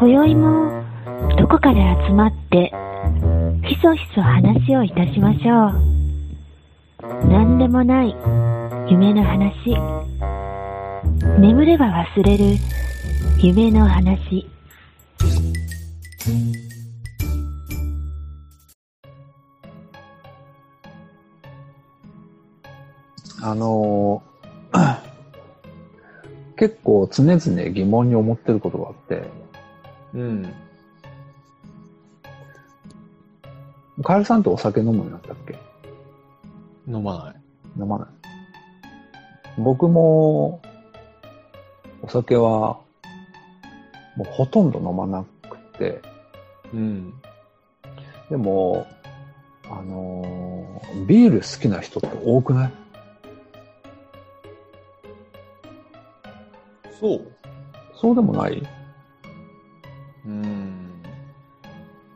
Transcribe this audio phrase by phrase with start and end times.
[0.00, 0.84] 今宵も
[1.36, 2.72] どこかで集まって
[3.66, 7.26] ひそひそ話をいたしましょう。
[7.26, 8.14] 何でもない
[8.88, 9.74] 夢の話。
[11.40, 12.44] 眠れば忘れる
[13.42, 14.46] 夢の話。
[23.42, 24.98] あのー
[26.56, 29.47] 結構常々疑問に思ってることがあって、
[30.14, 30.54] うん。
[34.04, 35.58] カエルさんってお酒飲むようになったっけ？
[36.86, 37.34] 飲まない。
[37.78, 38.08] 飲まない。
[39.58, 40.62] 僕も、
[42.02, 42.78] お酒は、
[44.16, 46.00] もうほとんど飲まなくて、
[46.72, 47.12] うん。
[48.30, 48.86] でも、
[49.70, 52.72] あのービール好きな人って多くない？
[56.98, 57.32] そう
[57.94, 58.62] そうでもない？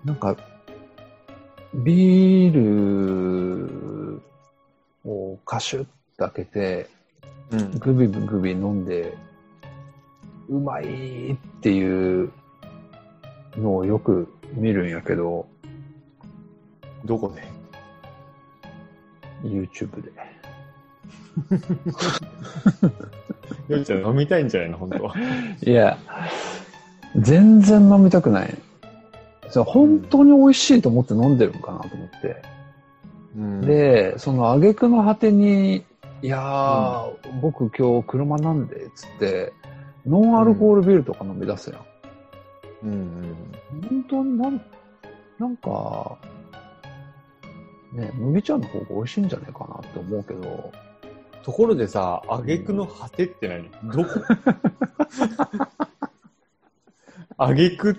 [0.05, 0.37] なんか、
[1.75, 2.53] ビー
[4.15, 4.23] ル
[5.05, 5.91] をカシュッと
[6.31, 6.91] 開けて、
[7.53, 7.79] うん。
[7.79, 9.17] グビグビ飲んで、
[10.49, 12.33] うまいっていう
[13.57, 15.47] のをよく見るんやけど、
[17.05, 17.43] どこで
[19.45, 20.11] ？YouTube で。
[23.75, 24.79] よっちゃん飲みたいんじゃないの？
[24.79, 25.15] 本当は。
[25.65, 25.97] いや、
[27.17, 28.59] 全然飲みたくない。
[29.61, 32.43] 本当に美味しいと思って飲んでるんかなと思って。
[33.37, 35.85] うん、で、その挙句の果てに、
[36.23, 39.53] いやー、僕今日車なんで、つって、
[40.07, 41.81] ノンアルコールビールとか飲み出すやん。
[42.85, 42.93] うん。
[42.93, 43.37] うん。
[43.89, 44.61] 本当になん、
[45.39, 46.17] なんか、
[47.93, 50.73] ね、麦茶の方が美味しいんじゃないかなって思うけど、
[51.43, 53.69] ところでさ、挙句の果てって何？
[53.93, 54.11] どこ？
[57.37, 57.99] 挙句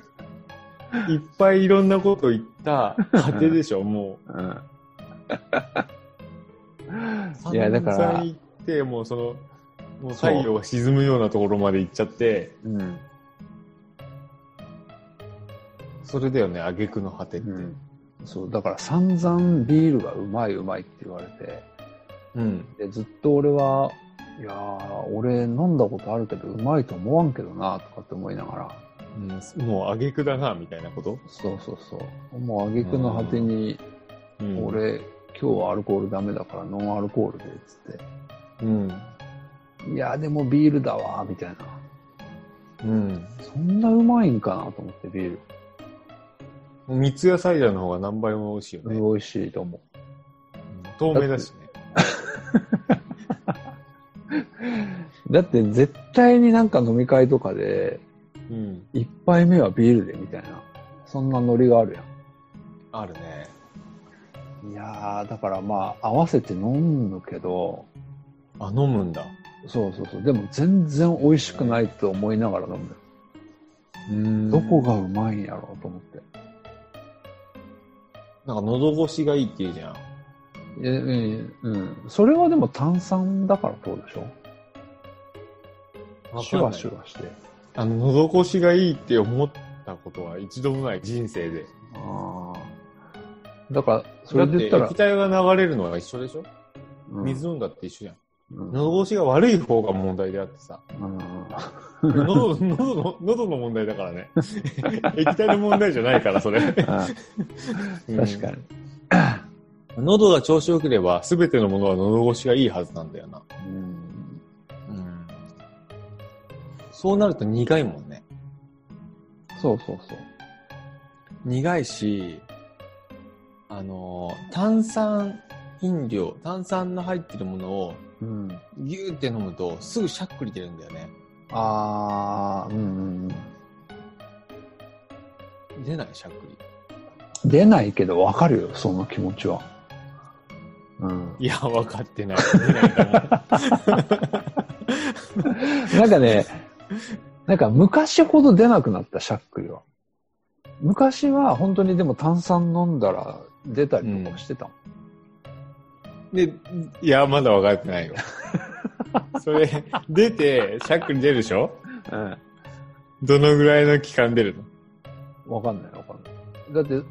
[1.10, 4.50] いっぱいいろんなこと言った果てでしょ、 もうん。
[7.52, 7.56] う。
[7.56, 9.22] いやだから散々行って、もうその、
[10.02, 12.98] もう太陽が沈むようなところまで行っちゃって、うん。
[16.04, 17.50] それだよね、挙句の果てって。
[17.50, 17.76] うん。
[18.26, 21.64] そう、だから散々ビールがうまいうまいって言われて、
[22.36, 22.66] うん。
[22.78, 23.92] でずっと俺は、
[24.40, 28.83] いやー、俺飲んだことあるけどうまいと思わんけどな、とかって思いながら、
[29.16, 31.20] うんもう挙句だな、みたいなこと？
[31.28, 32.00] そうそうそ
[32.34, 32.40] う。
[32.40, 33.80] もう挙句の果てに、
[34.40, 34.66] うん。
[34.66, 34.98] 俺、
[35.40, 37.98] 今日はアルコールダメだからノンアルコールで、つっ
[38.64, 38.88] うん。
[38.88, 39.92] て。
[39.92, 41.56] いや、でもビールだわ、みたいな。
[42.86, 43.26] うん。
[43.42, 45.40] そんなうまいんかなと思って、ビール。
[46.88, 48.96] もう三ツ矢サイダーの方が何倍も美味しいよね。
[48.96, 49.98] 美味しいと思う
[50.60, 51.70] ん透明だしね。
[55.30, 55.34] う。
[55.34, 58.00] だって絶対になんか飲み会とかで、
[58.50, 58.86] うん。
[58.94, 60.62] 一杯目はビールでみたいな、
[61.06, 62.04] そんなノリがあるや
[62.92, 63.20] あるね。
[64.68, 64.72] ん。
[64.72, 66.62] いやー、だからまあ、合わせて飲
[67.10, 67.86] むけど、
[68.60, 69.26] あ、飲むんだ。
[69.68, 70.22] そうそうそう。
[70.24, 72.82] でも全然美味しくないと思いながら飲むよ。
[74.12, 76.20] うんどこがうまいんやろうと思って。
[78.46, 79.96] なんか喉越しがいいって言うじゃん。
[80.84, 81.96] えうん、うん。
[82.10, 84.28] それはでも炭酸だからどうでしょ？
[86.42, 87.32] シュワシュワして。
[87.76, 89.50] あの、喉越しがいいって思っ
[89.86, 91.66] たことは一度もない、人生で。
[91.96, 93.74] ああ。
[93.74, 96.44] だから、そだってれで言ったら液、体が流れるのは一緒でしょ？
[97.12, 98.16] うん水飲んだって一緒じゃん。
[98.16, 100.80] うん喉越しが悪い方が問題であってさ。
[101.00, 101.18] うん
[102.04, 104.30] 喉、喉の、 喉の問題だからね。
[105.18, 106.60] 液体の問題じゃないから、それ。
[106.88, 107.08] あ
[108.10, 108.58] うん確かに。
[109.98, 113.42] 喉が調子良ければ、すべてのものは喉越しがいいはずなんだよな。
[113.68, 113.93] うんうん。
[117.04, 118.24] そうなると苦いもんね。
[119.62, 120.18] そうそうそう。
[121.44, 122.40] 苦いし、
[123.68, 125.38] あのー、炭酸
[125.82, 128.48] 飲料、炭酸の入ってるものをうん、
[128.78, 131.10] ギューって飲むとすぐしゃっくり出るんだよね。
[131.52, 132.80] ああ、うんう
[133.28, 133.28] ん
[135.84, 136.58] 出ないしゃっくり。
[137.44, 137.50] うん。
[137.52, 139.62] 出ないけどわかるよ、その気持ちは。
[141.02, 141.36] うん。
[141.38, 142.38] いや、分かってない。
[142.38, 143.22] 出ないと思う。
[146.00, 146.46] なんかね、
[147.46, 149.82] なんか昔ほど出なくなった、しゃっくりは。
[150.82, 156.36] 昔は本当にでも炭酸飲んだら出たりとかしてたもん。
[156.36, 156.54] で、
[157.02, 158.16] いや、まだ分かってないよ。
[159.40, 159.70] それ、
[160.10, 161.72] 出て、しゃっくり出るでしょ？
[162.12, 162.38] うん。
[163.22, 164.56] どのぐらいの期間出る
[165.48, 165.56] の？
[165.56, 166.74] わかんないわかんない。
[166.74, 167.06] だって、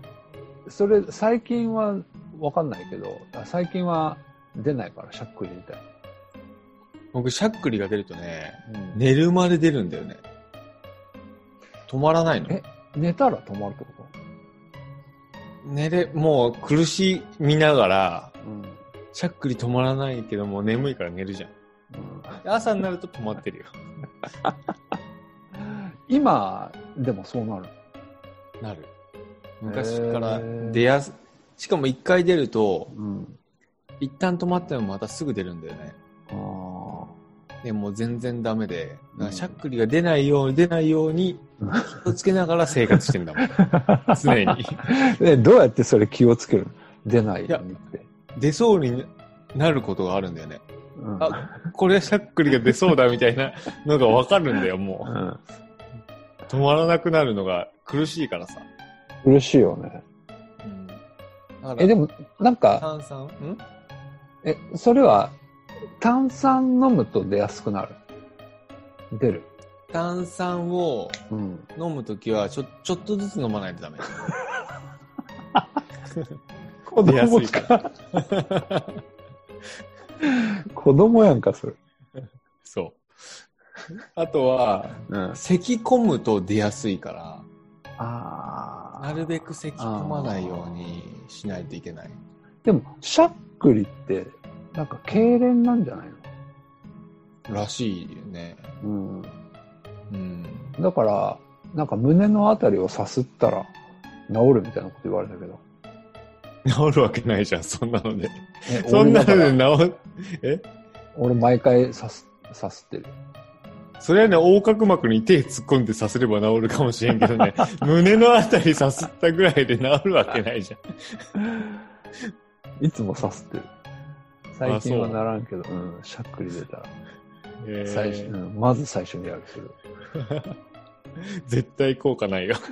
[0.69, 1.97] それ、最近は
[2.41, 4.17] わかんないけど、あ最近は
[4.57, 5.77] 出ないから、しゃっくりみたい
[7.13, 8.81] 僕、しゃっくりが出るとね、な。
[8.97, 10.17] 寝るまで出るんだよね。
[11.89, 12.63] 止まらないのえ
[12.97, 14.07] 寝たら止まるってこ
[15.67, 18.65] 寝れ、もう苦しみながら、とうん。
[19.13, 21.51] しゃっくり止まらないけどもう眠いから寝るじゃん。
[22.43, 23.65] で朝になると止まってるよ。
[26.09, 27.69] 今、でもそうなる。
[28.61, 28.87] なる。
[29.61, 30.41] 昔から
[30.73, 31.13] 出やす、
[31.57, 33.39] しかも一回出ると、うん。
[34.01, 35.95] 一旦止まってもまたすぐ出るんだよね。
[37.63, 38.97] あでもう全然ダメで、
[39.31, 41.71] しゃっくりが出ないように、出ないようにうん
[42.05, 43.49] 気をつけながら生活してんだもん。
[44.07, 44.15] あ。
[44.21, 44.47] 常に。
[45.19, 46.71] で、どうやってそれ気をつけるの？
[47.07, 48.05] 出ないようにって。
[48.39, 49.05] 出そうに
[49.55, 50.61] なることがあるんだよね。
[51.03, 53.53] うんあ、これはしゃっくりが出そうだみたいな
[53.87, 55.41] のがわかるんだよ、もうんう。
[56.49, 58.61] 止まらなくなるのが苦しいからさ。
[59.25, 60.03] 嬉しいよね。
[61.65, 61.81] うん。
[61.81, 62.09] え、でも、
[62.41, 63.25] なんか、炭酸？
[63.25, 63.31] ん？
[64.45, 65.31] え、それは、
[66.01, 67.95] 炭酸飲むと出やすくなる。
[69.13, 69.43] 出る。
[69.93, 71.67] 炭酸をうん。
[71.79, 73.99] 飲むときはちょ、ちょっとずつ飲まないとダメ。
[76.87, 77.91] 子 出やす供いかか。
[80.75, 81.75] 子供やんか、それ。
[82.65, 82.93] そう。
[84.15, 85.37] あとは、うん。
[85.37, 87.43] 咳込むと出やすいから、
[87.99, 89.01] ああ。
[89.03, 92.11] なるべく咳込まないようにしないといけない。
[92.63, 94.27] でも、しゃっくりって、
[94.75, 96.13] なんか、痙攣なんじゃない
[97.51, 98.57] らしいよね。
[98.83, 99.23] のうん。
[100.13, 100.47] うん。
[100.81, 101.39] だから、
[101.75, 103.67] なんか胸のあたりをさすったら
[104.29, 105.59] 治るみたいなこと言われたけど。
[106.67, 108.31] 治るわけないじゃん、そんなので。
[108.71, 109.95] えそんなので治
[110.43, 110.63] え？
[111.17, 113.07] 俺毎回さす、さすってる。
[113.99, 122.85] それはね、横隔膜に手突っ込んでさせれば治るかもしれんけどね、 胸のあたりさすったぐらいで治るわけないじゃん。
[122.85, 123.63] いつもさすってる。
[124.69, 126.85] 最近はならんけど、うん、しゃっくり出たら。
[127.67, 129.71] えー最初うん、まず最初にやるする。
[131.47, 132.57] 絶対効果ないよ。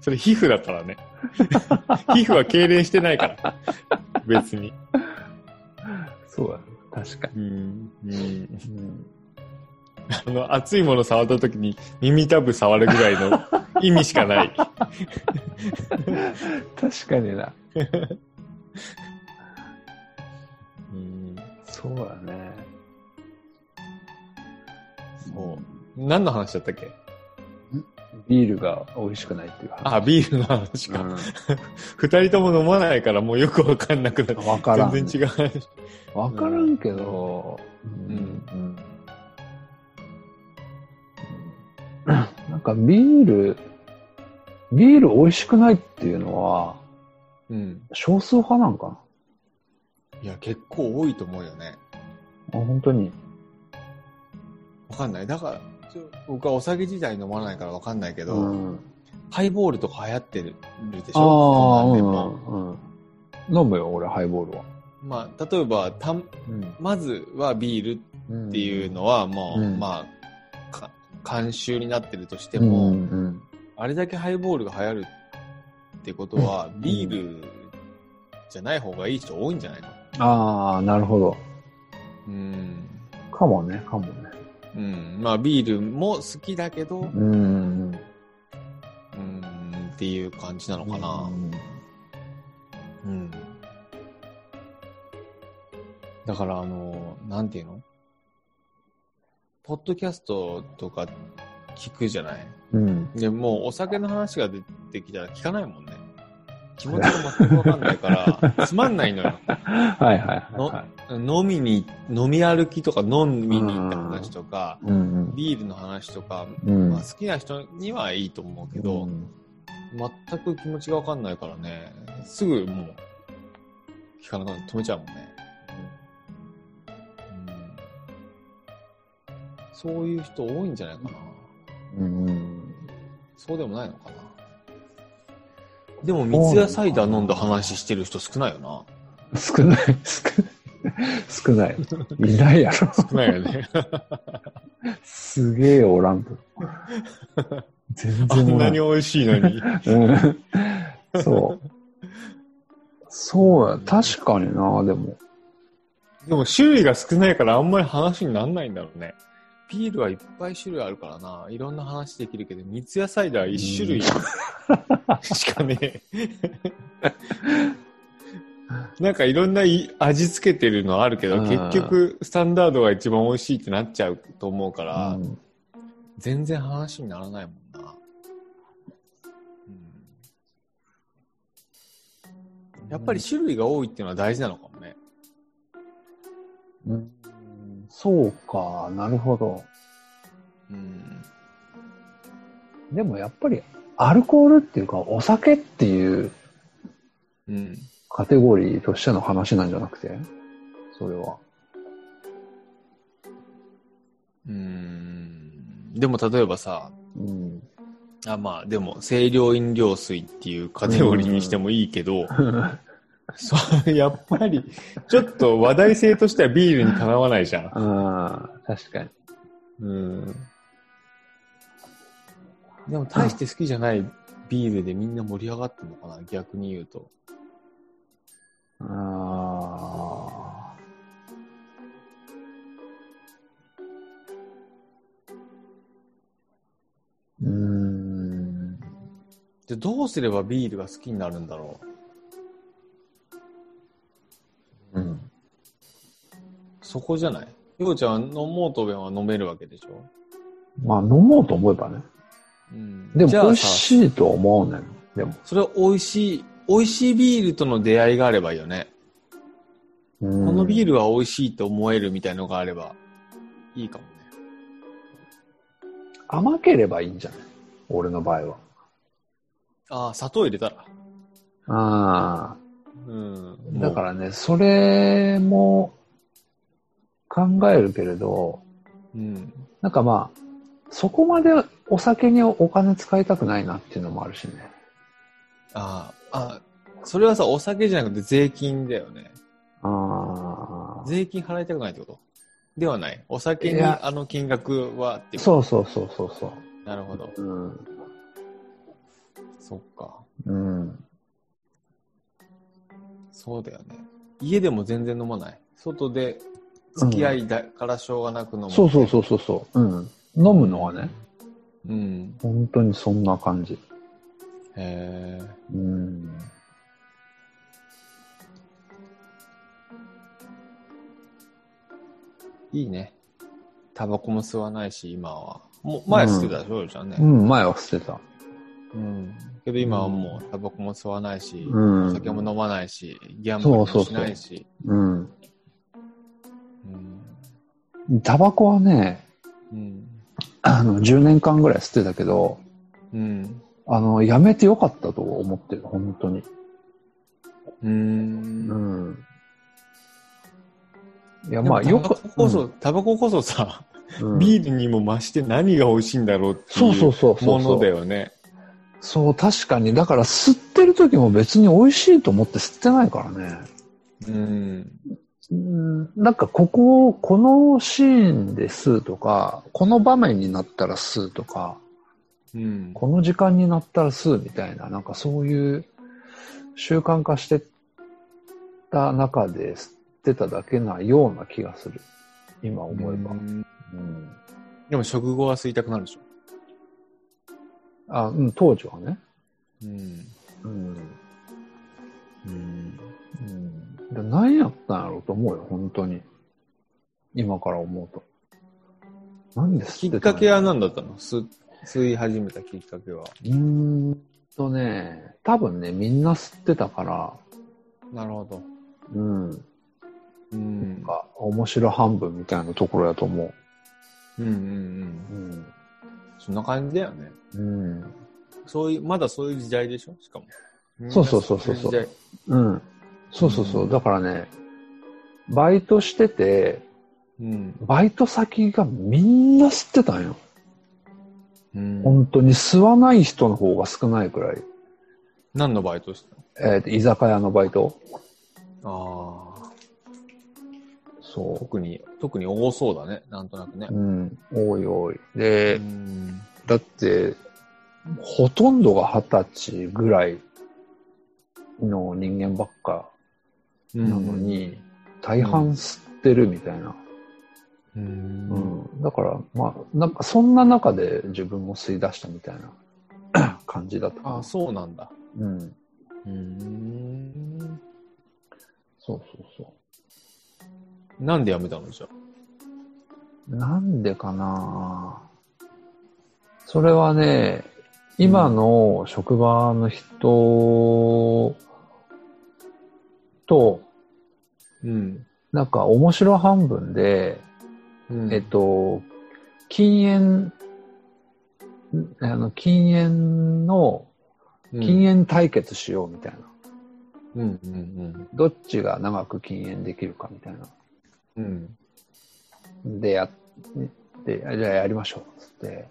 [0.00, 0.96] それ皮膚だからね。
[2.14, 3.54] 皮膚は痙攣してないから。
[4.26, 4.72] 別に。
[6.28, 6.64] そうだね。
[6.92, 7.42] 確かに。
[7.42, 7.90] うん。
[8.04, 8.12] うん。
[8.12, 9.06] うん、
[10.26, 13.42] あの、熱いもの触った時に耳たぶ触るぐらいの
[13.80, 14.52] 意味しかない。
[16.76, 17.52] 確かにな。
[21.84, 21.96] うん。
[21.96, 22.52] そうだね。
[25.32, 25.58] そう。
[25.96, 26.90] 何の話だったっけ？
[28.28, 29.94] ビールが美味しくないっていう話。
[29.94, 31.00] あ、ビールの話か。
[31.02, 31.16] う
[31.96, 34.62] 二人とも飲まないからもうよくわかんなくなって。
[34.62, 34.90] からん。
[34.90, 35.68] 全然違う話。
[36.14, 38.76] わからんけど、うんうん
[42.48, 43.56] なんかビール、
[44.72, 46.74] ビール美味しくないっていうのは
[47.48, 47.82] うん。
[47.92, 48.98] 少数派なんか
[50.22, 51.76] いや、結構多いと思うよね。
[52.52, 53.10] なあ本当に。
[54.88, 55.26] わかんない。
[55.26, 55.60] だから、
[56.28, 58.78] 僕はお酒自体飲まないからわかんないけど、うん、
[59.30, 60.54] ハイボールとか流行ってる
[60.92, 61.78] でしあょ？
[61.80, 62.78] あ、そんなんでうもん、
[63.48, 63.58] うん。
[63.62, 64.64] 飲むよ、俺、ハイボールは。
[65.02, 66.74] まあ、例えば、たんうん。
[66.78, 70.06] まずはビールっっていうのはもう、うんま
[70.70, 70.88] あ、か
[71.24, 72.96] 慣習になってるとしてでも、うんう
[73.26, 73.42] ん、
[73.76, 75.06] あれだけハイボールが流行る
[75.98, 77.42] ってことは、うんビール
[78.48, 79.88] じゃない方がいい人多いんじゃないの？
[80.20, 81.36] ああ、なるほど。
[82.28, 82.88] うん。
[83.32, 84.12] かもね、かもね。
[84.76, 85.18] うん。
[85.20, 87.92] まあ、ビールも好きだけど、うん。
[89.16, 91.30] うん、っていう感じなのかな。
[93.04, 93.30] うん。
[96.26, 97.80] だから、あの、なんていうの？
[99.62, 101.06] ポッドキャストとか
[101.76, 102.46] 聞くじゃない？
[102.72, 103.12] うん。
[103.12, 104.60] でもうお酒の話が出
[104.92, 105.89] てきたら聞かないもんね。
[106.76, 109.34] 気持ちが全くわかんないから、 つまんないのよ。
[109.46, 109.54] は
[110.00, 111.14] いはいはい、はい。
[111.14, 114.94] 飲みに、飲み歩きとか飲みに行った話とか、うんう
[115.32, 115.34] ん。
[115.34, 119.26] ビールの話とか、うんまあ、好きな人にはいいと思うけど、うん
[119.92, 121.92] 全く気持ちがわかんないからね、
[122.24, 122.94] すぐもう、
[124.22, 125.14] 聞かなくなって止めちゃうもんね。
[125.14, 125.30] うん
[129.72, 131.10] そういう人多いんじゃないかな。
[131.98, 132.74] うんうん。
[133.38, 134.19] そうでもないのかな。
[136.04, 139.38] でも、三ツ矢サイダー飲んだ話してる人少ないよな。
[139.38, 141.76] 少ない、少ない。
[141.78, 142.32] 少ない。
[142.34, 142.92] いないやろ。
[142.94, 143.68] 少ないよね。
[145.04, 146.30] すげえおらんと。
[147.94, 148.72] 全あ然おらんんなに。
[148.78, 149.62] 美味しいのに。
[149.86, 150.36] うん
[151.22, 151.68] そう。
[153.08, 155.16] そうや、確かにな、でも。
[156.26, 159.14] でも種類が少ないからあんまり話にならないんだろうね。
[159.70, 161.46] ビールはいっぱい種類あるからな。
[161.48, 164.02] いろんな話できるけど、三ツ矢サイダー一種類
[165.22, 166.02] しかねえ。
[168.98, 175.38] なんかいろんない味付けてるのあるけど、うん結局スタンダードが一番美味しいってなっちゃうと思うから、うん
[176.18, 177.94] 全然話にならないもんな。
[182.82, 184.96] うん、やっぱり種類が多いっていうのは大事なのかもね。
[186.86, 187.10] うん、
[187.90, 189.62] そうか、なるほど。
[190.70, 191.22] うん。
[192.92, 193.62] でもやっぱり、
[193.96, 196.30] アルコールっていうか、お酒っていう
[197.48, 197.76] うん。
[198.08, 200.18] カテゴリーとしての話なんじゃなくて？
[200.98, 201.36] それは。
[204.48, 205.94] うん。
[205.94, 207.62] でも例えばさ、うん。
[208.26, 212.26] あ、まあでも清涼飲料水っていうカテゴリーにしてもいいけど、
[213.36, 213.56] そ
[213.86, 214.64] う、やっぱり、
[215.08, 217.66] ちょっと話題性としてはビールにかなわないじゃん。
[217.66, 219.08] ああ、確かに。
[219.80, 220.36] うん。
[222.88, 224.04] でも大して好きじゃない
[224.48, 227.10] ビールでみんな盛り上がってるのかな逆に言うと。
[228.80, 230.74] ああ。
[237.42, 238.80] うーん。
[239.66, 241.89] で、どうすればビールが好きになるんだろう
[246.82, 247.48] そこじゃない？
[247.78, 250.02] ようちゃんは飲もうとべは飲めるわけでしょ？
[250.84, 252.02] まあ、飲もうと思えばね。
[252.72, 253.12] うん。
[253.14, 254.84] でも、美味しいと思うねん。
[255.16, 255.34] でも。
[255.44, 258.86] それは美味しい、美味しいビールとの出会いがあればいいよね。
[260.20, 260.92] ここのビール。
[260.92, 262.94] ルは美味しいと思えるみたいのがあれば
[263.74, 264.10] いいかもね。
[266.28, 267.40] 甘ければいいんじゃない？
[267.88, 268.56] 俺の場合は。
[269.88, 270.84] ああ、砂糖入れたら。
[271.68, 272.56] あ
[273.08, 273.58] うん。
[273.76, 273.80] あ。
[273.80, 275.94] だからね、それも
[277.30, 278.60] 考えるけれど、
[279.14, 279.52] うん。
[279.80, 280.40] なんかまあ、
[280.90, 281.50] そこまで
[281.88, 284.68] お酒にお金使いたくないなっていうのもあるしね。
[285.72, 286.60] ああ、あ
[287.04, 289.30] それはさ、お酒じゃなくて税金だよね。
[289.82, 291.04] ああ。
[291.06, 292.18] 税金払いたくないってこと？
[292.76, 293.24] ではない。
[293.28, 296.88] お酒にあの金額はってそうそうそうそうそう。
[296.88, 297.30] なるほど。
[297.36, 297.80] うん。
[299.60, 300.16] そっか。
[300.46, 301.04] うん。
[303.32, 303.84] そうだよね。
[304.40, 305.58] 家でも全然飲まない。
[305.76, 306.38] 外で
[306.96, 308.70] 付き合いだからしょうがなく飲む。
[308.70, 309.80] そうそうそうそうそう。
[309.80, 310.10] うん。
[310.36, 311.10] 飲むのはね、
[311.88, 312.34] うん。
[312.40, 313.74] 本当にそんな感じ。
[313.74, 313.78] へ
[314.76, 315.42] え。
[315.74, 316.30] うん。
[322.72, 323.12] いいね。
[323.94, 325.60] タバコも吸わないし、今は。
[325.82, 327.22] もう前吸ってたでしょ、じゃあねう。
[327.24, 328.20] ん、前は捨てた。
[328.94, 329.34] うん。
[329.64, 334.66] けど今はもうタバコも吸わないし、うんお酒も飲まないし、ギャンブルもしないし。
[334.84, 334.98] うん。
[334.98, 335.30] うん。
[338.22, 339.24] タバコはね、
[339.72, 340.04] うん。
[340.62, 342.58] あの、10年間ぐらい吸ってたけど、
[343.14, 343.62] うん。
[343.86, 346.42] あの、やめてよかったと思ってる、本当に。
[347.82, 348.68] うーん。
[348.68, 348.74] う
[349.10, 349.18] ん。
[351.48, 353.90] いや、まあ、よくタバコ、こそ、タバコこそさ、うん
[354.40, 358.32] ビールにも増して何が美味しいんだろうってそうそういそうそううものだよね。
[359.00, 359.94] そう、確かに。
[359.94, 363.58] だから、吸ってる時も別に美味しいと思って吸ってないからね。
[364.28, 364.90] うん。
[365.50, 371.76] うん、なんか、ここ、このシーンで吸うとか、この場面になったら吸うとか、
[372.54, 372.90] うん。
[372.94, 375.84] この時間になったら吸うみたいな、なんかそういう
[376.76, 377.62] 習慣化して
[378.90, 379.92] た中で吸っ
[380.24, 382.00] てただけなような気がする。
[382.62, 383.32] 今思えば。
[383.32, 384.30] うんうん
[384.88, 386.20] でも食後は吸いたくなるでしょ？
[388.08, 389.16] あ、うん、当時はね。
[389.84, 390.26] うん。
[390.64, 390.96] うん。
[392.44, 392.98] うん。
[393.40, 393.79] うん。
[394.12, 396.20] で何やったんやろうと思うよ、本当に。
[397.34, 398.24] 今から思うと。
[399.54, 401.16] なんできっかけはの何だったの？
[401.16, 401.46] 吸
[401.84, 403.22] 吸い始めたきっかけは。
[403.22, 404.20] うーん
[404.56, 407.32] とね、多分ね、みんな吸ってたから、
[408.12, 408.62] なるほど。
[409.14, 409.64] うん。
[410.52, 411.02] うんなん。
[411.02, 414.42] か、面白半分みたいなところやと思う。
[414.42, 414.60] うんうんうん。
[414.60, 414.64] う
[415.54, 415.66] ん。
[416.38, 417.30] そんな感じだよね。
[417.54, 418.14] うん。
[418.66, 420.16] そういう、まだそういう時代でしょ？
[420.20, 420.46] しかも。
[421.08, 422.08] そうそうそうそうそう
[422.48, 422.82] うん。
[423.32, 423.90] そうそうそう。
[423.90, 424.48] だからね、
[425.48, 426.82] バイトしてて、
[427.38, 427.74] 代うん。
[427.80, 430.36] バイト先がみんな吸ってたんよ。
[431.74, 432.02] うん。
[432.02, 434.62] 本当に吸わない人の方が少ないくらい。
[435.54, 436.30] 何のバイトして
[436.62, 437.96] えっ、と、居酒屋のバイト
[438.82, 439.70] たのああ。
[441.22, 443.22] そ特に、特に多そうだね。
[443.30, 443.94] なんとなくねう。。
[443.94, 444.38] うん。
[444.52, 445.14] 多い多い。
[445.14, 446.40] うで、ん。
[446.66, 447.34] だって、
[448.20, 450.38] ほとんどが二十歳ぐらい
[451.80, 453.09] の人間ばっか
[453.94, 454.80] ななのに、
[455.22, 456.94] 大半吸ってるみたいな。
[457.96, 458.00] う。
[458.00, 459.02] うんん。
[459.02, 462.56] だから、まあ、なんかそんな中で自分も吸い出したみたい
[463.32, 465.10] な 感じだったあ、そうなんだ。
[465.38, 465.76] うん。
[466.26, 467.80] うん。
[468.98, 469.72] そうそうそ
[471.18, 472.08] なんで辞めたのじゃ。
[473.48, 475.20] なんでかな？
[476.66, 477.64] それはね、
[478.16, 481.56] 今の職場の人
[483.50, 483.82] と、
[484.84, 485.26] うん。
[485.52, 487.40] なんか面白半分で、
[488.08, 489.02] うんえっ、と、
[489.68, 490.52] 禁煙、
[492.00, 494.06] んあの、禁煙の、
[494.70, 496.38] 禁煙対決しようみたいな。
[497.36, 500.58] うんうんどっちが長く禁煙できるかみたいな。
[501.36, 501.76] うん。
[502.84, 503.00] うん。
[503.00, 503.30] で、やっ
[504.24, 505.88] て、あじゃあやりましょう、つって。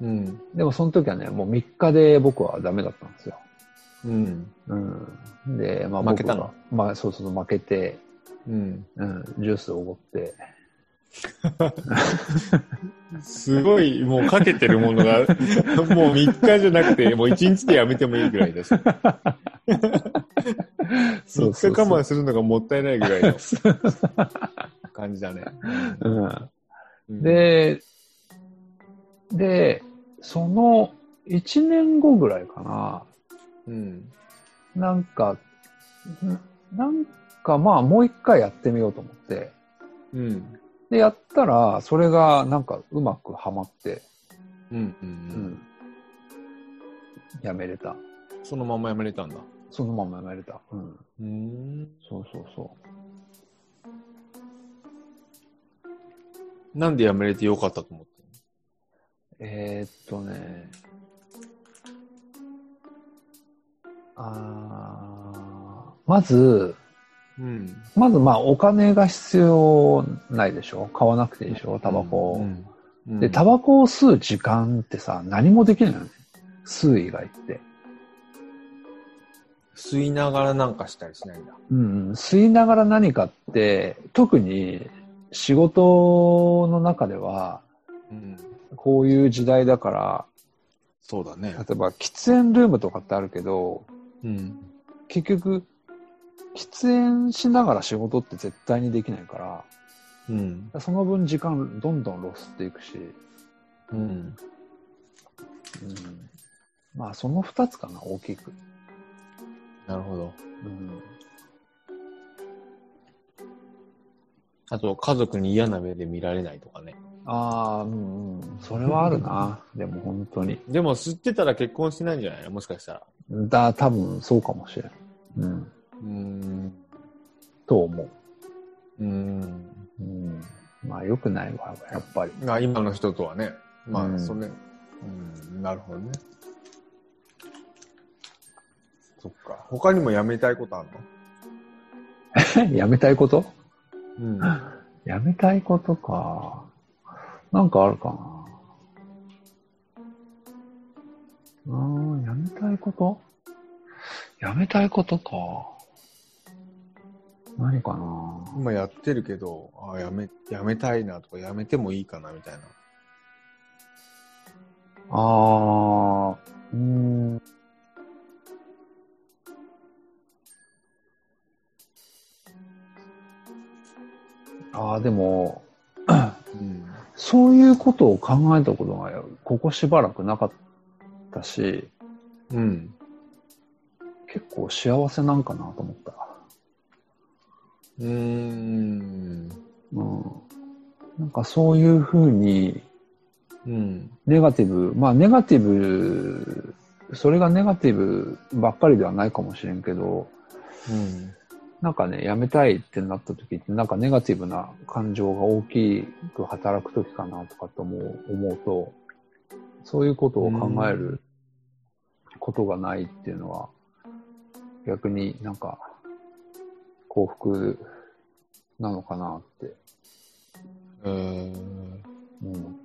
[0.00, 0.40] うん。
[0.54, 3.38] でもその時はね、もう3日で僕はダメだったんですよ。
[4.04, 4.52] うん。
[4.68, 4.74] う
[5.50, 5.58] ん。
[5.58, 6.52] で、まあ負けたの？
[6.70, 7.98] まあそうそう、負けて、
[8.48, 8.86] うん。
[8.96, 10.34] うん、ジュースをおごって。
[13.20, 15.18] すごい、もうかけてるものが、
[15.94, 18.74] もう3日じゃなくて、もう1日でやめてもいいぐらいです。
[18.74, 18.82] 3
[21.26, 23.34] 日我慢するのがもったいないぐらいの
[24.92, 25.44] 感じだね。
[26.00, 26.50] うん。
[27.10, 27.80] うん、で、
[29.30, 29.82] で、
[30.22, 30.92] その
[31.28, 33.02] 1年後ぐらいかな、
[33.66, 34.12] うん。
[34.74, 35.36] なんか、
[36.24, 37.04] んなん
[37.42, 39.52] かまあもう一回やってみようと思って、
[40.14, 40.58] うん。
[40.90, 44.02] で、やったら、それがなんかうまくはまって、
[44.70, 44.78] うん。
[44.78, 44.84] うん。
[44.84, 44.94] う。
[45.02, 45.62] うんん。
[47.42, 47.96] やめれた。
[48.42, 49.36] そのままやめれたんだ。
[49.70, 50.60] そのままやめれた。
[50.70, 50.98] うん。
[51.20, 51.88] うん。
[52.08, 52.76] そうそうそ
[56.74, 58.24] なんでやめれてよかったと思ってう。
[59.40, 60.70] えー、っとね、
[64.24, 66.74] あーまず、
[67.38, 67.76] うん。
[67.96, 70.88] まずまあお金が必要ないでしょ？
[70.92, 71.78] 買わなくていいでしょ？
[71.78, 72.36] タバコを。
[72.36, 72.66] うんうん
[73.18, 76.06] で、タバコを吸う時間ってさ、何もできないよね。
[76.64, 77.60] 吸う以外って。
[79.74, 81.52] 吸いながらなんかしたりしないんだ。
[81.72, 84.88] うんうん、吸いながら何かって、特に
[85.32, 87.60] 仕事の中では、
[88.12, 88.36] うん。
[88.76, 90.24] こういう時代だから、
[91.02, 91.56] そうだね。
[91.58, 93.82] 例えば喫煙ルームとかってあるけど、
[94.24, 94.58] うん。
[95.08, 95.64] 結局、
[96.54, 99.64] 喫煙しながら仕事って絶対にできないから、
[100.28, 100.70] うん。
[100.80, 102.98] その分時間どんどんロスっていくし、
[103.90, 103.98] うん。
[104.00, 104.36] うん、
[106.94, 108.52] まあその二つかな、大きく。
[109.86, 110.32] なるほど。
[110.64, 111.02] うん、
[114.70, 116.94] あと、家族に嫌な目で見られないとかね。
[117.24, 118.58] ああ、うんうん。
[118.60, 119.60] それはあるな。
[119.74, 120.60] でも本当に。
[120.68, 122.50] でも、吸ってたら結婚してないんじゃないの？
[122.50, 123.02] もしかしたら。
[123.32, 124.92] だ、多分そうかもしれん。
[125.38, 125.72] うん。
[126.02, 126.06] うー
[126.66, 126.72] ん。
[127.66, 128.08] と思う。
[129.00, 129.42] うーん。
[130.00, 130.42] うん。
[130.86, 132.32] まあ良くないわ、やっぱり。
[132.46, 133.52] あ今の人とはね。
[133.86, 136.12] まあ、うんそれ、うん、なるほどね。
[139.18, 139.66] そっか。
[139.70, 140.88] 他にもやめたいことある
[142.68, 142.76] の？
[142.76, 143.44] やめたいこと？
[144.18, 144.38] うん。
[145.04, 146.64] やめたいことか。
[147.50, 148.41] なんかあるかな。
[151.66, 153.20] うん、やめたいこと？
[154.40, 155.32] やめたいことか。
[157.56, 158.44] 何かな？
[158.56, 162.60] 今やってるけど、あやめ、やめたいなとか、やめてもいいかなみたいな。
[165.10, 166.36] あー、
[166.74, 167.42] うーん。
[174.72, 175.62] あー、でも、
[176.08, 176.84] うん。
[177.14, 180.54] そういうことを考えたことが、ここしばらくなかった
[181.42, 181.88] し、
[182.50, 182.94] うん。
[184.26, 186.14] 結構幸せなんかなと思った。
[188.00, 189.50] うーん。
[189.92, 190.22] うん。
[191.18, 192.82] なんかそういうふうに、
[193.66, 194.10] うん。
[194.26, 196.74] ネガティブ、まあネガティブ、
[197.14, 200.28] それがネガティブばっかりではないかもしれんけど、
[200.90, 201.34] うん。
[201.82, 206.02] なんかね、やめたいってなった時って、なんかネガティブな感情が大き
[206.34, 208.92] く働く時かなとかと思う思うと、
[209.84, 211.20] そういうことを考える
[212.38, 213.68] ことがないっていうのは、
[214.86, 215.78] 逆になんか
[217.08, 217.78] 幸福
[218.80, 219.74] なのかなって。
[221.04, 221.56] えー
[222.44, 222.76] うん。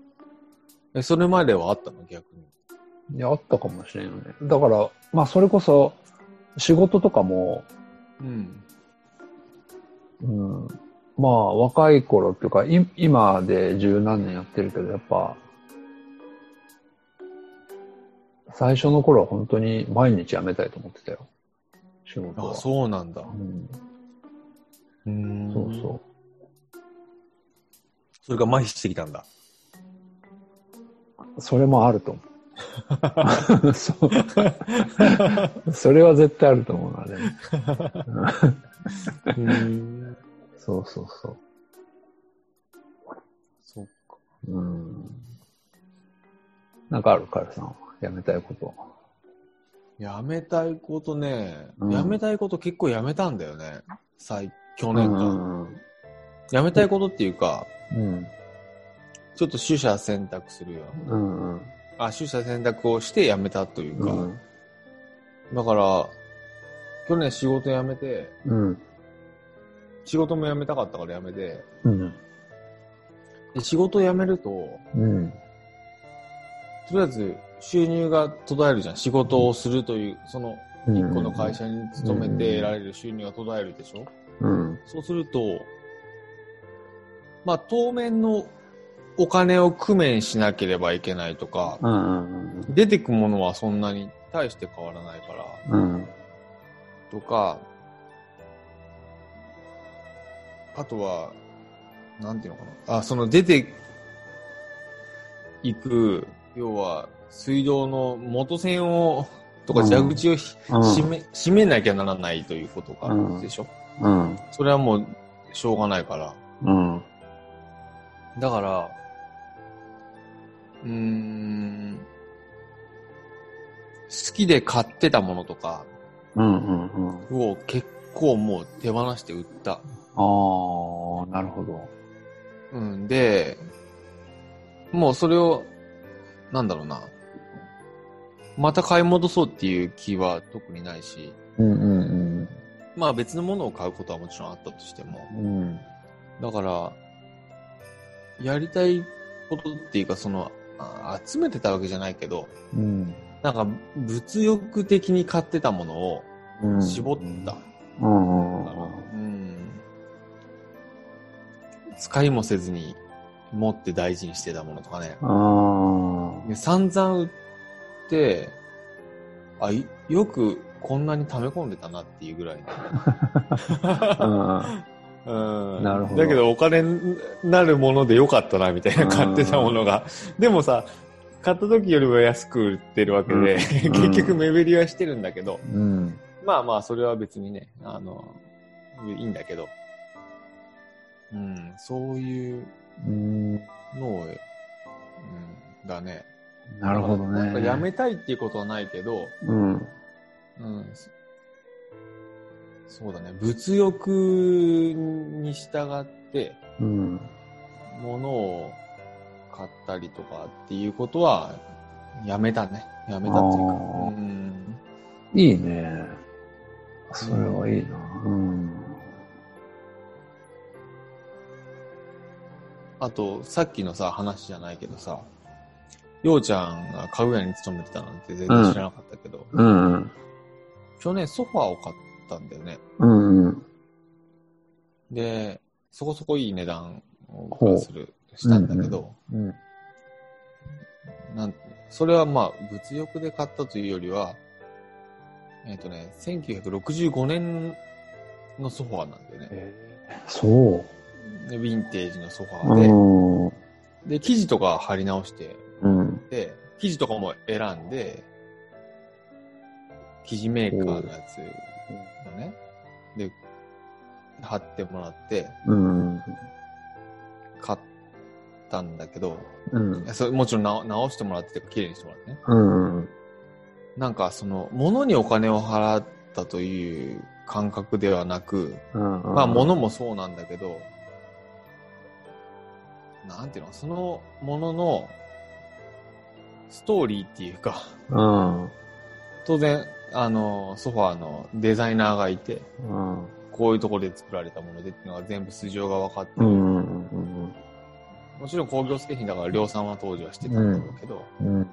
[0.93, 2.03] え、それまではあったの？
[2.09, 3.17] 逆に。
[3.17, 4.35] いや、あったかもしれんよね。
[4.43, 5.93] だから、まあそれこそ
[6.57, 7.63] 仕事とかも、
[8.21, 8.63] うん。
[10.21, 10.67] うん、
[11.17, 15.35] まあ若い頃っていうか、い今で十何年やってるけど、やっぱ、
[18.53, 21.19] 最初の頃は本当に毎日辞めたいと思ってたよ。
[22.05, 22.51] 仕事は。
[22.51, 23.21] あ、そうなんだ。
[23.21, 23.69] うん。
[25.05, 26.01] うんそうそ
[28.25, 29.23] それが麻痺してきたんだ。
[31.37, 31.41] う。
[31.41, 33.73] それもあると思う。
[33.73, 34.09] そう。
[35.73, 37.23] それは絶対あると思うな、でも。
[39.37, 40.17] うん。
[40.57, 41.37] そうそうそう。
[43.63, 44.17] そっか。
[44.47, 45.11] うん。
[46.89, 47.75] なんかあるカルさん。
[48.01, 48.73] やめたいこと。
[49.99, 53.81] やめたいことね、うんやめたいこと結構やめたんだよね。
[54.17, 55.63] 最、去う年間。
[55.63, 55.81] ん
[56.51, 58.27] やめたいことっていうか、うん。
[59.35, 60.81] ちょっと取捨選択するよ。
[61.07, 61.61] うんうん。
[61.97, 64.39] あ、取捨選択をしてやめたというか、うん。
[65.53, 66.07] だから、
[67.07, 68.81] 去年仕事辞めて、うん。
[70.05, 72.13] 仕事も辞めたかったから辞めて、うん。
[73.53, 74.49] で仕事辞めると、
[74.95, 75.33] うん。
[76.87, 78.95] とりあえず収入が途絶えるじゃん。
[78.95, 84.05] 仕事をするという、そのうん一個の会社に勤めて得られる収入が途絶えるでしょ、
[84.39, 84.79] うん。
[84.85, 85.65] そうすると、
[87.43, 88.47] まあ当面の
[89.17, 92.65] お金を工面しなければいけないとか、うん。
[92.69, 96.07] 出てくものはそんなに大して変わらないから、うん。
[97.11, 97.57] とか、
[100.75, 101.33] あとは、
[102.21, 102.97] なんていうのかな。
[102.99, 103.73] あ、その出て
[105.63, 109.27] いく、要は、水道の元線を、
[109.67, 113.67] とかうん蛇口をひ、うん閉め、閉めなきゃならないということがあるでしょ、
[114.01, 114.39] うん。
[114.51, 115.05] それはもう、
[115.53, 116.33] しょうがないから。
[116.63, 117.03] うん。
[118.39, 118.89] だから、
[120.83, 121.99] うーん、
[124.09, 125.83] 好きで買ってたものとか
[126.35, 126.45] うん。
[126.45, 127.19] うん。
[127.29, 127.51] うん。
[127.51, 129.73] を結構もう手放して売った。
[129.73, 129.79] ああ、
[131.27, 131.87] なるほど。
[132.73, 133.57] うん、で、
[134.91, 135.63] もうそれを、
[136.51, 137.07] なんだろうな。
[138.57, 142.49] また買い戻そうっていう気は特にないし、うんうん
[142.95, 145.45] まあ別のものを買うことはもちろんあったとしても、うん。
[145.45, 145.79] うん。
[146.41, 146.91] だから、
[148.41, 149.05] やりたい
[149.49, 153.13] ことっていうか、その、あ集めてたわけじゃないけど、うん。
[153.43, 156.23] なんか物欲的に買ってたものを
[156.63, 156.81] うん。
[156.81, 157.55] 絞った。
[158.01, 158.55] うん。
[159.13, 159.71] うん。
[161.97, 162.95] 使いもせずに
[163.53, 165.17] 持って大事にしてたものとかね。
[165.21, 167.29] あで散々売っ
[168.09, 168.49] て、
[169.59, 172.63] あ、いよくこんなに溜め込んでたなっていうぐらい。
[175.27, 175.83] うん。
[175.83, 180.05] なるほどだけどお金になるものでよかったなみたいな買ってたものが。
[180.39, 180.85] でもさ、
[181.41, 186.17] 買った時よりは安く売ってるわけで、うん結局目減りはしてるんだけど、うん。
[186.45, 188.23] まあまあ、それは別にね、あの、
[189.05, 189.67] いいんだけど、
[191.33, 192.65] うん、そういう
[193.05, 193.61] うん。
[193.95, 194.37] うん、
[195.87, 196.25] だね。
[196.79, 197.63] なるほどね。
[197.63, 199.73] やめたいっていうことはないけど、うん。
[199.73, 201.09] うん、そ
[202.87, 207.21] そうだね、物欲に従って、うん。
[208.01, 208.71] 物を
[209.51, 211.55] 買ったりとかっていうことは、
[212.25, 212.83] やめたね。
[213.09, 213.73] やめたっていうか。
[213.73, 214.77] うん
[215.33, 216.05] いいね。
[217.13, 217.97] それはいいな。
[218.25, 218.76] うん。
[222.99, 225.19] あと、さっきのさ、話じゃないけどさ、
[226.23, 230.11] ようちゃんが家具屋に勤めてたなんて全然知らなかったけど、うん。
[230.99, 231.95] 去年ソファーを買っ
[232.27, 232.77] たんだよね。
[232.99, 233.07] う
[233.49, 233.65] ん。
[235.11, 239.53] で、そこそこいい値段をする、したんだけど、うん。
[241.35, 241.53] なん
[241.89, 244.35] それはまあ、物欲で買ったというよりは、
[245.65, 247.75] えっ、とね、1965年
[248.59, 249.73] のソファーなんだよね。
[250.27, 250.96] そう。
[251.49, 253.49] でヴィンテージのソファうーん。
[254.05, 256.29] で、で、生地とか貼り直して、うん。
[256.29, 258.23] で、生地とかも選んで、
[260.25, 262.53] 生地メーカーのやつをね、
[263.17, 263.31] で、
[264.41, 266.23] 貼ってもらって、うん。
[267.61, 267.79] 買っ
[268.69, 269.37] たんだけど、
[269.71, 272.39] うんそれもちろん直直してもらってて、綺麗にしてもらってね。
[272.47, 273.09] うん。
[273.97, 279.01] なんかその、物にお金を払ったという感覚ではなく、うん。
[279.33, 280.79] まあ物もそうなんだけど、
[283.27, 285.09] なんていうの、そのものの
[286.69, 288.71] ストーリーっていうか、うん。
[289.45, 293.27] 当然、あの、ソファーのデザイナーがいて、うん。
[293.51, 296.45] こういうところで作られたものでっていうのが全部素性が分かってる。
[296.45, 296.77] うん。
[296.77, 297.53] うん。
[298.39, 301.61] もちろん工業製品だから量産は当時はしてたんだろうけど、うん。
[301.63, 301.65] っ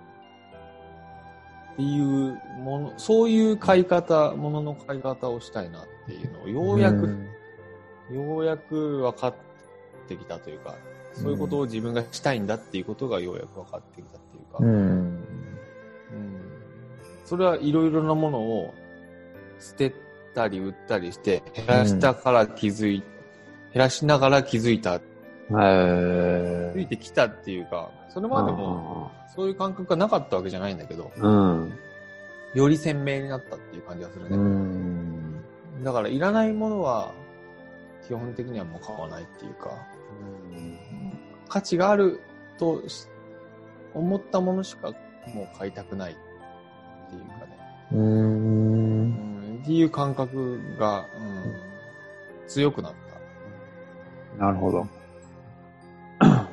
[1.76, 7.18] ていうもの、そういう買い方、ものの買い方をしたいなっていうのをようやく、
[8.12, 9.34] ようやく分かっ
[10.08, 10.76] てきたというか、
[11.14, 14.68] そういうことを自分がしたいんだっていうことがようやく分かってきたっていうか、うん。
[14.68, 15.24] うん
[17.24, 18.74] それはいろいろなものを
[19.58, 19.94] 捨て
[20.34, 23.04] たり売ったりして、減らしたから気づい、減
[23.74, 31.72] らしながら気づいた、気へづいてきたっていうか、それまでもそういう感覚がなかったわけじゃないんだけど、うん。
[32.54, 34.36] より鮮明になったっていう感じがするうね。
[34.36, 35.42] ん。
[35.82, 37.12] だからいらないものは
[38.06, 39.70] 基本的にはもう買わないっていうか、
[41.48, 42.20] 価値がある
[42.58, 43.08] とし
[43.94, 44.92] 思ったものしか
[45.34, 46.14] もう買いたくないっ
[47.10, 47.58] ていうかね。
[47.92, 47.98] うー。
[47.98, 49.10] うん
[49.56, 52.92] ん、っていう感覚が、うん、強くなっ
[54.38, 54.44] た。
[54.44, 54.86] なるほど。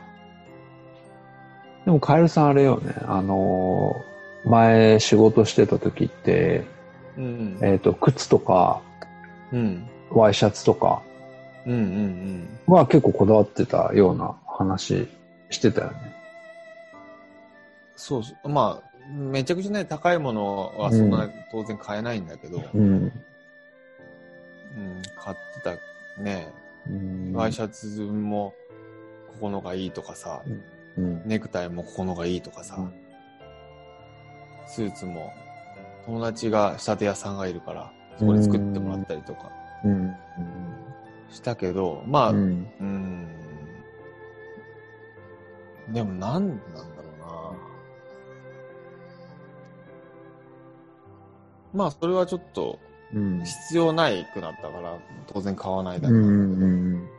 [1.86, 6.66] でも、カエルさんあれよね、あのー、前仕事してた時って、
[7.18, 7.60] うん。
[7.62, 8.82] えっ、と、靴とか、
[9.52, 9.88] うん。
[10.14, 11.02] ワイシャツとか
[11.66, 15.08] うんうんは結構こだわってたような話
[15.50, 16.16] してたよね。
[17.96, 18.50] そうそう。
[18.50, 22.82] まあ、めちゃくちゃね、高いものはそんな当然買えないんだけど、うん。
[22.84, 25.78] うん、買って
[26.18, 26.52] たね、
[26.90, 28.54] うんワイシャツも
[29.28, 30.42] ここのがいいとかさ、
[30.98, 31.22] うん。
[31.26, 32.94] ネクタイもここのがいいとかさ、うん
[34.68, 35.34] スーツも
[36.06, 39.52] 友達が仕立て屋さんがいるから、そこで作ってもらったりとか
[39.84, 40.16] うん。
[41.30, 43.28] したけど、まあ、ううん、ん。
[45.94, 46.84] でもなんなんだろ
[47.18, 47.52] うな。
[51.74, 52.80] まあ、それはちょっと
[53.14, 53.44] うん。
[53.44, 56.30] 必要ないくなったから、当然買わないだうけど、ん。
[56.30, 57.10] うん。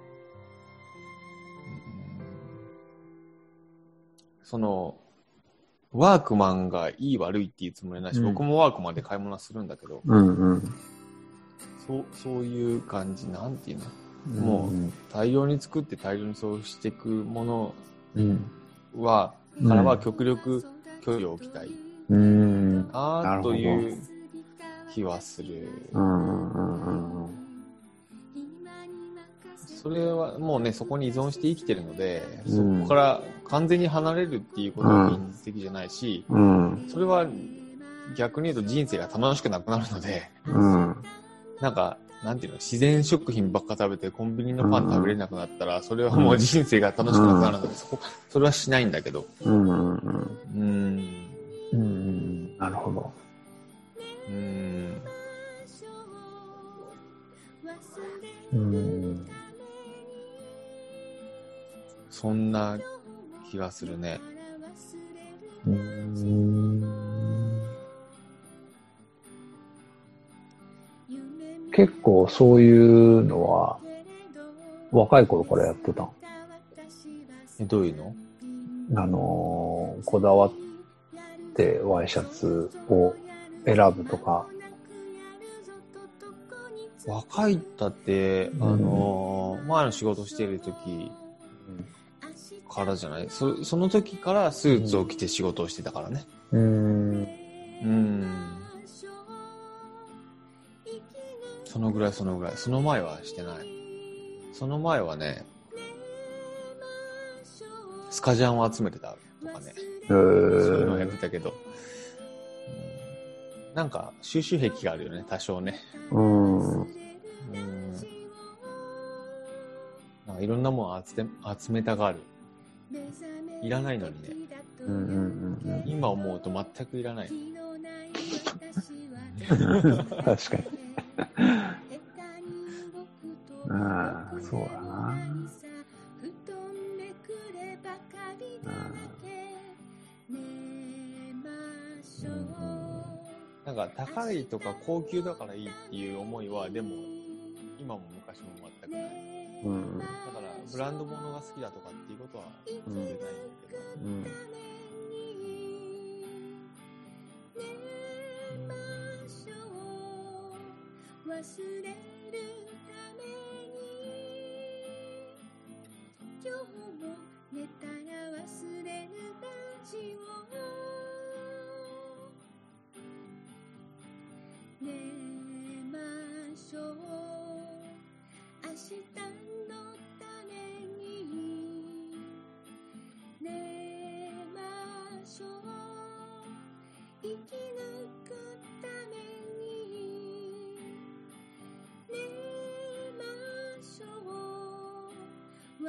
[4.43, 4.97] その、
[5.93, 10.37] ワークマンがいい悪いっていうつもりないし、うん僕もワークマンで買い物はするんだけど、うん。
[10.37, 10.63] うん。
[11.87, 13.85] そう、そういう感じ、なんていうの？
[14.29, 14.41] うん。
[14.41, 14.73] も
[15.13, 17.75] 大量に作って大量にそうしていくもの
[18.15, 18.51] うん。
[18.97, 19.35] は、
[19.67, 20.65] からは極力
[21.03, 21.69] 距離を置きたい
[22.11, 22.89] うん。
[22.93, 23.99] なという
[24.93, 25.69] 気はする。
[29.83, 36.89] それはもうね、そこに依存して生きてるので、うんそこから完全に離れるっていうことは現実的じゃないし、うん。
[36.89, 37.27] それは
[38.17, 40.97] 逆に言うと人生が楽しくなくなるので、うん。
[41.61, 47.99] なんか、なんていうの、自然食品ばっか食べてコンビニのパン食べれなくなったら、それはもう人生が楽しくなくなるので、そこ、
[48.31, 49.27] それはしないんだけど。
[49.45, 49.69] うん。
[49.69, 50.39] うん。
[50.55, 51.05] うーん。
[51.73, 52.59] うん。
[52.59, 53.13] なるほど。
[54.29, 55.03] うーん。
[58.53, 59.27] うん。
[62.09, 62.79] そんな
[63.51, 64.21] 気がするね。
[65.67, 66.53] うん。
[71.75, 73.79] 結構そういうのは
[74.91, 76.11] 若い頃からやってたん
[77.61, 78.15] え、どういうの？
[78.95, 80.53] あのーこだわっ
[81.55, 83.15] てワイシャツを
[83.65, 84.47] 選ぶとか。
[87.05, 91.11] 若いったって、あのー前の仕事してる時
[92.71, 93.27] からじゃない？
[93.29, 96.25] そその時からスーツを着て仕事をしてたからね。
[96.53, 97.27] うん。
[97.83, 98.12] うん。
[101.73, 102.57] そのぐらいそのぐらい。
[102.59, 103.57] その前はしてない。
[104.53, 105.47] その前はね、
[108.11, 109.73] スカジャンを集めてたとかね。
[110.05, 110.21] えそうい
[110.83, 111.49] うのをやっーてたけど。
[111.49, 111.55] うん
[113.75, 115.81] なんか収集癖があるよね、多少ね。
[116.11, 116.83] うん。
[116.83, 116.89] うん
[120.27, 122.19] なんかいろんなものを集め集めたがる。
[123.63, 124.29] いらないのにね。
[124.83, 125.01] うんうん
[125.65, 127.29] うん今思うと全くいらない。
[127.29, 127.55] うん。
[130.07, 130.65] 確かに。
[134.53, 135.17] うん、そうだな。
[143.65, 146.91] なんか高いとか高級だからいいっていう思いは、でも
[147.79, 148.49] 今も昔も
[148.83, 149.03] 全くない。
[149.65, 149.99] うん。
[149.99, 150.11] だか
[150.41, 153.25] らブランド物が好きだとかっていうことは言えないんだ
[153.71, 153.83] けど。
[154.05, 154.27] うん。
[161.25, 162.72] 忘れる
[166.53, 166.67] 今日
[167.03, 167.17] も
[167.51, 168.02] 寝たい。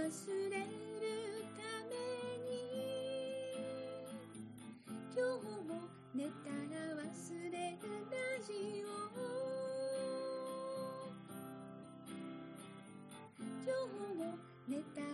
[0.03, 0.67] 忘れる
[1.55, 1.95] ため
[2.43, 2.51] に
[5.15, 7.07] 今日も寝たら忘
[7.49, 8.51] れるラジ
[8.83, 8.85] オ
[13.63, 14.35] 今日も
[14.67, 15.12] 寝たら